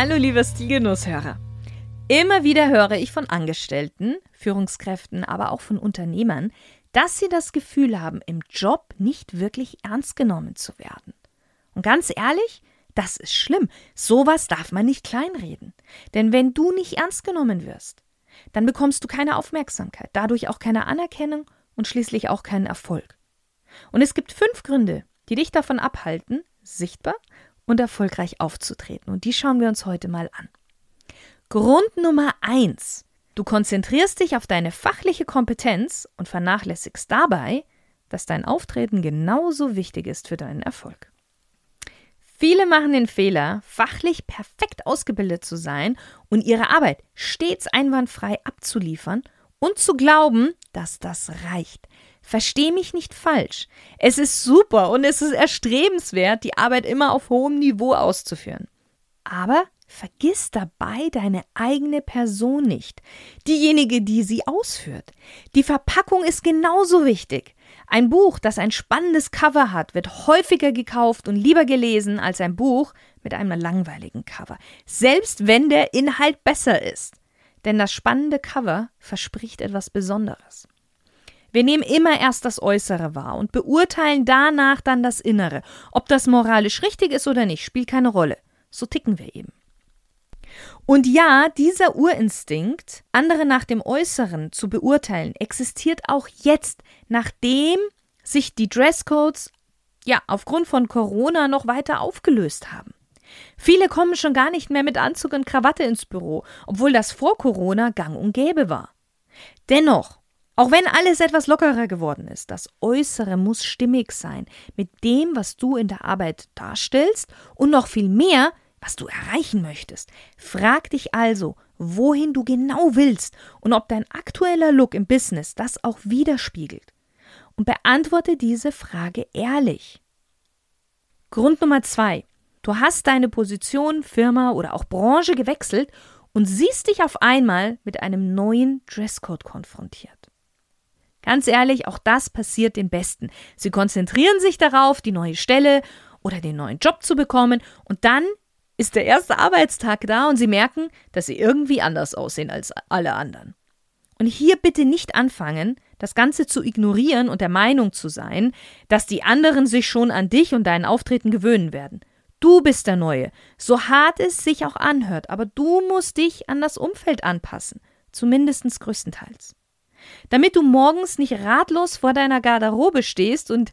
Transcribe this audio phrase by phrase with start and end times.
[0.00, 1.40] Hallo lieber Stilgenusshörer.
[2.06, 6.52] Immer wieder höre ich von Angestellten, Führungskräften, aber auch von Unternehmern,
[6.92, 11.14] dass sie das Gefühl haben, im Job nicht wirklich ernst genommen zu werden.
[11.74, 12.62] Und ganz ehrlich,
[12.94, 13.68] das ist schlimm.
[13.96, 15.74] Sowas darf man nicht kleinreden.
[16.14, 18.04] Denn wenn du nicht ernst genommen wirst,
[18.52, 23.18] dann bekommst du keine Aufmerksamkeit, dadurch auch keine Anerkennung und schließlich auch keinen Erfolg.
[23.90, 27.16] Und es gibt fünf Gründe, die dich davon abhalten, sichtbar
[27.68, 29.12] und erfolgreich aufzutreten.
[29.12, 30.48] Und die schauen wir uns heute mal an.
[31.48, 33.04] Grund Nummer eins.
[33.34, 37.64] Du konzentrierst dich auf deine fachliche Kompetenz und vernachlässigst dabei,
[38.08, 41.12] dass dein Auftreten genauso wichtig ist für deinen Erfolg.
[42.20, 45.96] Viele machen den Fehler, fachlich perfekt ausgebildet zu sein
[46.28, 49.22] und ihre Arbeit stets einwandfrei abzuliefern
[49.58, 51.88] und zu glauben, dass das reicht.
[52.28, 53.68] Versteh mich nicht falsch.
[53.98, 58.68] Es ist super und es ist erstrebenswert, die Arbeit immer auf hohem Niveau auszuführen.
[59.24, 63.00] Aber vergiss dabei deine eigene Person nicht,
[63.46, 65.12] diejenige, die sie ausführt.
[65.54, 67.54] Die Verpackung ist genauso wichtig.
[67.86, 72.56] Ein Buch, das ein spannendes Cover hat, wird häufiger gekauft und lieber gelesen als ein
[72.56, 77.14] Buch mit einem langweiligen Cover, selbst wenn der Inhalt besser ist.
[77.64, 80.68] Denn das spannende Cover verspricht etwas Besonderes.
[81.52, 85.62] Wir nehmen immer erst das Äußere wahr und beurteilen danach dann das Innere.
[85.92, 88.36] Ob das moralisch richtig ist oder nicht, spielt keine Rolle.
[88.70, 89.52] So ticken wir eben.
[90.86, 97.78] Und ja, dieser Urinstinkt, andere nach dem Äußeren zu beurteilen, existiert auch jetzt, nachdem
[98.22, 99.52] sich die Dresscodes
[100.04, 102.94] ja aufgrund von Corona noch weiter aufgelöst haben.
[103.56, 107.36] Viele kommen schon gar nicht mehr mit Anzug und Krawatte ins Büro, obwohl das vor
[107.36, 108.90] Corona gang und gäbe war.
[109.68, 110.17] Dennoch
[110.58, 115.56] auch wenn alles etwas lockerer geworden ist, das Äußere muss stimmig sein mit dem, was
[115.56, 120.10] du in der Arbeit darstellst und noch viel mehr, was du erreichen möchtest.
[120.36, 125.84] Frag dich also, wohin du genau willst und ob dein aktueller Look im Business das
[125.84, 126.92] auch widerspiegelt.
[127.54, 130.02] Und beantworte diese Frage ehrlich.
[131.30, 132.24] Grund Nummer zwei.
[132.62, 135.92] Du hast deine Position, Firma oder auch Branche gewechselt
[136.32, 140.17] und siehst dich auf einmal mit einem neuen Dresscode konfrontiert.
[141.28, 143.28] Ganz ehrlich, auch das passiert den Besten.
[143.54, 145.82] Sie konzentrieren sich darauf, die neue Stelle
[146.22, 148.24] oder den neuen Job zu bekommen und dann
[148.78, 153.12] ist der erste Arbeitstag da und sie merken, dass sie irgendwie anders aussehen als alle
[153.12, 153.54] anderen.
[154.18, 158.52] Und hier bitte nicht anfangen, das Ganze zu ignorieren und der Meinung zu sein,
[158.88, 162.00] dass die anderen sich schon an dich und deinen Auftreten gewöhnen werden.
[162.40, 166.62] Du bist der Neue, so hart es sich auch anhört, aber du musst dich an
[166.62, 167.82] das Umfeld anpassen,
[168.12, 169.57] zumindest größtenteils
[170.28, 173.72] damit du morgens nicht ratlos vor deiner Garderobe stehst und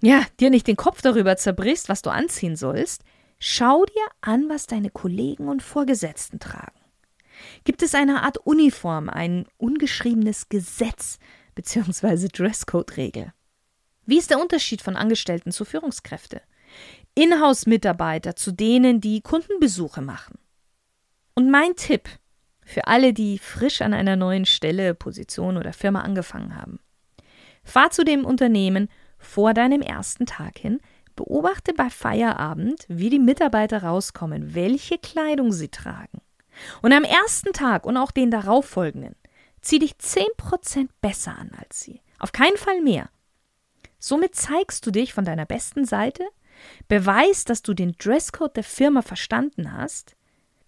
[0.00, 3.02] ja, dir nicht den Kopf darüber zerbrichst, was du anziehen sollst,
[3.38, 6.78] schau dir an, was deine Kollegen und Vorgesetzten tragen.
[7.64, 11.18] Gibt es eine Art Uniform, ein ungeschriebenes Gesetz
[11.54, 12.28] bzw.
[12.28, 13.32] Dresscode-Regel?
[14.06, 16.40] Wie ist der Unterschied von Angestellten zu Führungskräfte?
[17.14, 20.38] Inhouse-Mitarbeiter zu denen, die Kundenbesuche machen?
[21.34, 22.08] Und mein Tipp,
[22.68, 26.80] für alle, die frisch an einer neuen Stelle, Position oder Firma angefangen haben.
[27.64, 30.80] Fahr zu dem Unternehmen vor deinem ersten Tag hin,
[31.16, 36.20] beobachte bei Feierabend, wie die Mitarbeiter rauskommen, welche Kleidung sie tragen.
[36.82, 39.16] Und am ersten Tag und auch den darauffolgenden,
[39.62, 42.02] zieh dich 10% besser an als sie.
[42.18, 43.08] Auf keinen Fall mehr.
[43.98, 46.22] Somit zeigst du dich von deiner besten Seite,
[46.86, 50.16] beweist, dass du den Dresscode der Firma verstanden hast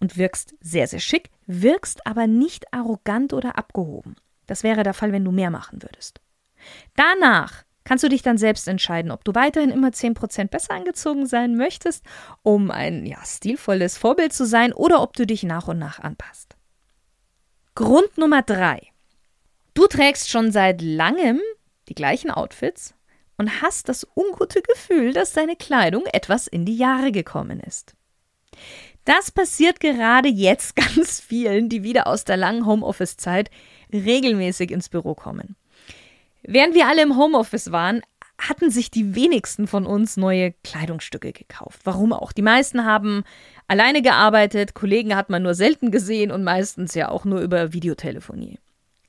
[0.01, 4.15] und wirkst sehr, sehr schick, wirkst aber nicht arrogant oder abgehoben.
[4.47, 6.21] Das wäre der Fall, wenn du mehr machen würdest.
[6.95, 11.55] Danach kannst du dich dann selbst entscheiden, ob du weiterhin immer 10% besser angezogen sein
[11.55, 12.05] möchtest,
[12.43, 16.55] um ein ja, stilvolles Vorbild zu sein, oder ob du dich nach und nach anpasst.
[17.75, 18.87] Grund Nummer drei.
[19.73, 21.39] Du trägst schon seit langem
[21.89, 22.93] die gleichen Outfits
[23.37, 27.95] und hast das ungute Gefühl, dass deine Kleidung etwas in die Jahre gekommen ist.
[29.05, 33.49] Das passiert gerade jetzt ganz vielen, die wieder aus der langen Homeoffice-Zeit
[33.91, 35.55] regelmäßig ins Büro kommen.
[36.43, 38.01] Während wir alle im Homeoffice waren,
[38.37, 41.81] hatten sich die wenigsten von uns neue Kleidungsstücke gekauft.
[41.83, 42.31] Warum auch?
[42.31, 43.23] Die meisten haben
[43.67, 48.57] alleine gearbeitet, Kollegen hat man nur selten gesehen und meistens ja auch nur über Videotelefonie.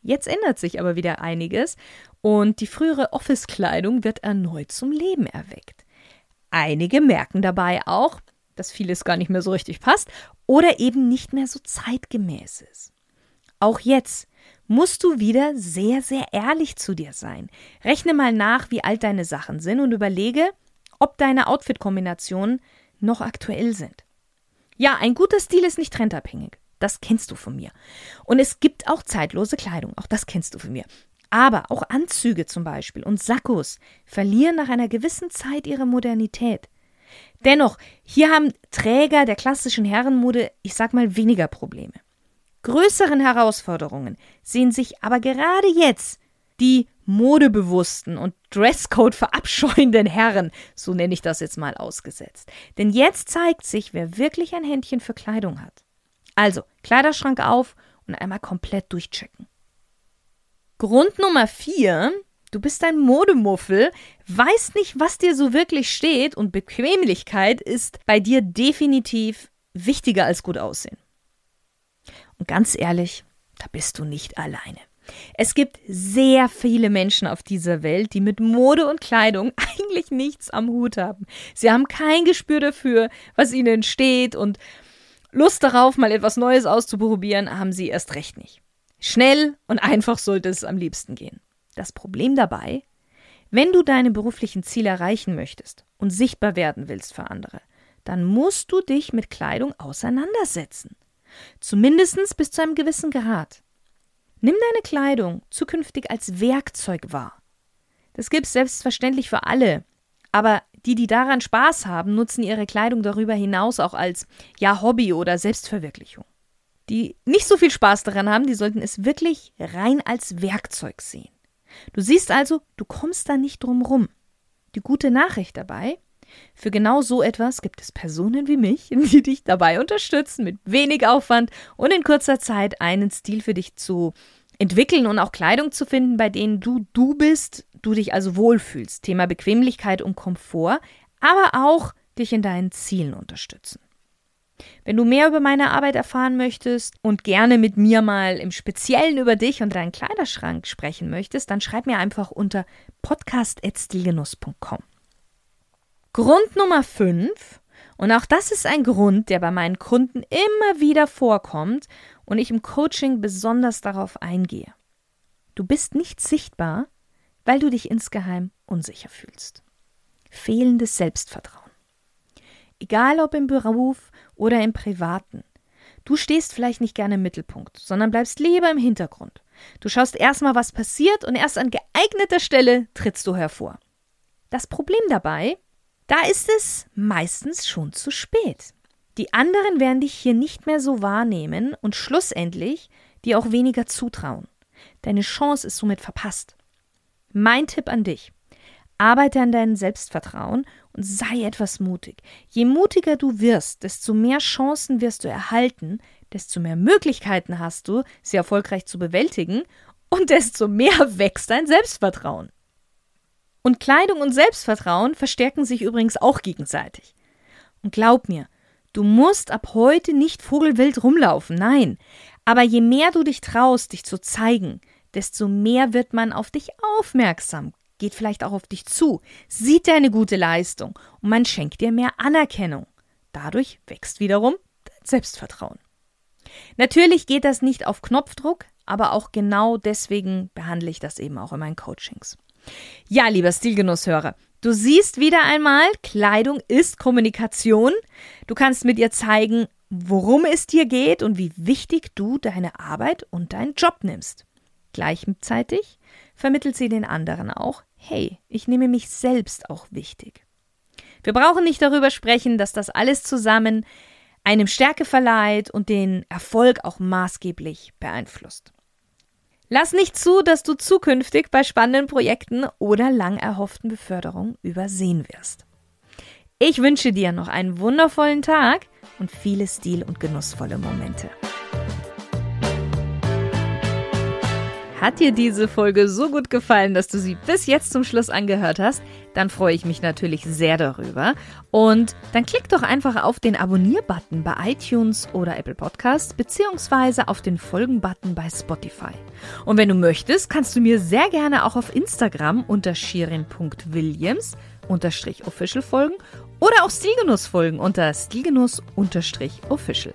[0.02, 1.76] Jetzt ändert sich aber wieder einiges
[2.20, 5.84] und die frühere Office-Kleidung wird erneut zum Leben erweckt.
[6.50, 8.20] Einige merken dabei auch,
[8.62, 10.08] dass vieles gar nicht mehr so richtig passt
[10.46, 12.92] oder eben nicht mehr so zeitgemäß ist.
[13.58, 14.28] Auch jetzt
[14.68, 17.48] musst du wieder sehr, sehr ehrlich zu dir sein.
[17.82, 20.48] Rechne mal nach, wie alt deine Sachen sind und überlege,
[21.00, 22.60] ob deine Outfit-Kombinationen
[23.00, 24.04] noch aktuell sind.
[24.76, 26.52] Ja, ein guter Stil ist nicht trendabhängig.
[26.78, 27.72] Das kennst du von mir.
[28.24, 29.92] Und es gibt auch zeitlose Kleidung.
[29.96, 30.84] Auch das kennst du von mir.
[31.30, 36.68] Aber auch Anzüge zum Beispiel und Sakkos verlieren nach einer gewissen Zeit ihre Modernität.
[37.44, 41.94] Dennoch, hier haben Träger der klassischen Herrenmode, ich sag mal, weniger Probleme.
[42.62, 46.20] Größeren Herausforderungen sehen sich aber gerade jetzt
[46.60, 52.50] die modebewussten und Dresscode verabscheuenden Herren, so nenne ich das jetzt mal ausgesetzt.
[52.78, 55.82] Denn jetzt zeigt sich, wer wirklich ein Händchen für Kleidung hat.
[56.36, 57.74] Also, Kleiderschrank auf
[58.06, 59.48] und einmal komplett durchchecken.
[60.78, 62.12] Grund Nummer vier,
[62.52, 63.90] du bist ein Modemuffel,
[64.28, 70.44] weißt nicht, was dir so wirklich steht und Bequemlichkeit ist bei dir definitiv wichtiger als
[70.44, 70.98] gut aussehen.
[72.38, 73.24] Und ganz ehrlich,
[73.58, 74.78] da bist du nicht alleine.
[75.34, 80.50] Es gibt sehr viele Menschen auf dieser Welt, die mit Mode und Kleidung eigentlich nichts
[80.50, 81.26] am Hut haben.
[81.54, 84.58] Sie haben kein Gespür dafür, was ihnen steht und
[85.32, 88.60] Lust darauf, mal etwas Neues auszuprobieren, haben sie erst recht nicht.
[89.00, 91.40] Schnell und einfach sollte es am liebsten gehen.
[91.74, 92.82] Das Problem dabei,
[93.50, 97.60] wenn du deine beruflichen Ziele erreichen möchtest und sichtbar werden willst für andere,
[98.04, 100.96] dann musst du dich mit Kleidung auseinandersetzen.
[101.60, 103.62] Zumindest bis zu einem gewissen Grad.
[104.40, 107.40] Nimm deine Kleidung zukünftig als Werkzeug wahr.
[108.14, 109.84] Das gibt es selbstverständlich für alle,
[110.32, 114.26] aber die, die daran Spaß haben, nutzen ihre Kleidung darüber hinaus auch als
[114.58, 116.24] ja Hobby oder Selbstverwirklichung.
[116.88, 121.28] Die nicht so viel Spaß daran haben, die sollten es wirklich rein als Werkzeug sehen.
[121.92, 124.08] Du siehst also, du kommst da nicht drum rum.
[124.74, 125.98] Die gute Nachricht dabei,
[126.54, 131.06] für genau so etwas gibt es Personen wie mich, die dich dabei unterstützen, mit wenig
[131.06, 134.12] Aufwand und in kurzer Zeit einen Stil für dich zu
[134.58, 139.02] entwickeln und auch Kleidung zu finden, bei denen du du bist, du dich also wohlfühlst.
[139.02, 140.80] Thema Bequemlichkeit und Komfort,
[141.20, 143.80] aber auch dich in deinen Zielen unterstützen.
[144.84, 149.18] Wenn du mehr über meine Arbeit erfahren möchtest und gerne mit mir mal im Speziellen
[149.18, 152.64] über dich und deinen Kleiderschrank sprechen möchtest, dann schreib mir einfach unter
[153.02, 154.78] podcast.stilgenuss.com.
[156.12, 157.60] Grund Nummer 5,
[157.96, 161.86] und auch das ist ein Grund, der bei meinen Kunden immer wieder vorkommt
[162.24, 164.74] und ich im Coaching besonders darauf eingehe.
[165.54, 166.88] Du bist nicht sichtbar,
[167.44, 169.62] weil du dich insgeheim unsicher fühlst.
[170.30, 171.70] Fehlendes Selbstvertrauen.
[172.78, 175.44] Egal ob im Beruf oder im Privaten.
[176.04, 179.42] Du stehst vielleicht nicht gerne im Mittelpunkt, sondern bleibst lieber im Hintergrund.
[179.80, 183.78] Du schaust erstmal, was passiert und erst an geeigneter Stelle trittst du hervor.
[184.50, 185.58] Das Problem dabei,
[186.08, 188.74] da ist es meistens schon zu spät.
[189.18, 192.90] Die anderen werden dich hier nicht mehr so wahrnehmen und schlussendlich
[193.24, 194.48] dir auch weniger zutrauen.
[195.02, 196.56] Deine Chance ist somit verpasst.
[197.32, 198.32] Mein Tipp an dich.
[198.98, 202.22] Arbeite an deinem Selbstvertrauen und sei etwas mutig.
[202.50, 205.98] Je mutiger du wirst, desto mehr Chancen wirst du erhalten,
[206.32, 209.62] desto mehr Möglichkeiten hast du, sie erfolgreich zu bewältigen
[210.08, 212.50] und desto mehr wächst dein Selbstvertrauen.
[213.62, 217.14] Und Kleidung und Selbstvertrauen verstärken sich übrigens auch gegenseitig.
[217.82, 218.48] Und glaub mir,
[218.92, 221.98] du musst ab heute nicht vogelwild rumlaufen, nein.
[222.44, 224.80] Aber je mehr du dich traust, dich zu zeigen,
[225.14, 227.72] desto mehr wird man auf dich aufmerksam,
[228.02, 232.10] geht vielleicht auch auf dich zu, sieht deine gute Leistung und man schenkt dir mehr
[232.16, 232.88] Anerkennung.
[233.30, 235.78] Dadurch wächst wiederum dein Selbstvertrauen.
[236.76, 241.52] Natürlich geht das nicht auf Knopfdruck, aber auch genau deswegen behandle ich das eben auch
[241.52, 242.36] in meinen Coachings.
[243.06, 247.92] Ja, lieber Stilgenusshörer, du siehst wieder einmal, Kleidung ist Kommunikation.
[248.48, 253.28] Du kannst mit ihr zeigen, worum es dir geht und wie wichtig du deine Arbeit
[253.30, 254.44] und deinen Job nimmst.
[254.92, 256.00] Gleichzeitig
[256.34, 260.44] vermittelt sie den anderen auch, hey, ich nehme mich selbst auch wichtig.
[261.22, 263.86] Wir brauchen nicht darüber sprechen, dass das alles zusammen
[264.44, 268.72] einem Stärke verleiht und den Erfolg auch maßgeblich beeinflusst.
[269.68, 275.64] Lass nicht zu, dass du zukünftig bei spannenden Projekten oder lang erhofften Beförderungen übersehen wirst.
[276.58, 278.86] Ich wünsche dir noch einen wundervollen Tag
[279.18, 281.30] und viele stil- und genussvolle Momente.
[285.02, 288.78] Hat dir diese Folge so gut gefallen, dass du sie bis jetzt zum Schluss angehört
[288.78, 289.02] hast?
[289.34, 291.34] Dann freue ich mich natürlich sehr darüber.
[291.72, 297.42] Und dann klick doch einfach auf den Abonnier-Button bei iTunes oder Apple Podcasts beziehungsweise auf
[297.42, 299.10] den Folgen-Button bei Spotify.
[299.64, 304.52] Und wenn du möchtest, kannst du mir sehr gerne auch auf Instagram unter shirin.williams
[304.88, 306.14] official folgen
[306.60, 308.80] oder auch Stilgenuss folgen unter stilgenuss
[309.68, 310.14] official.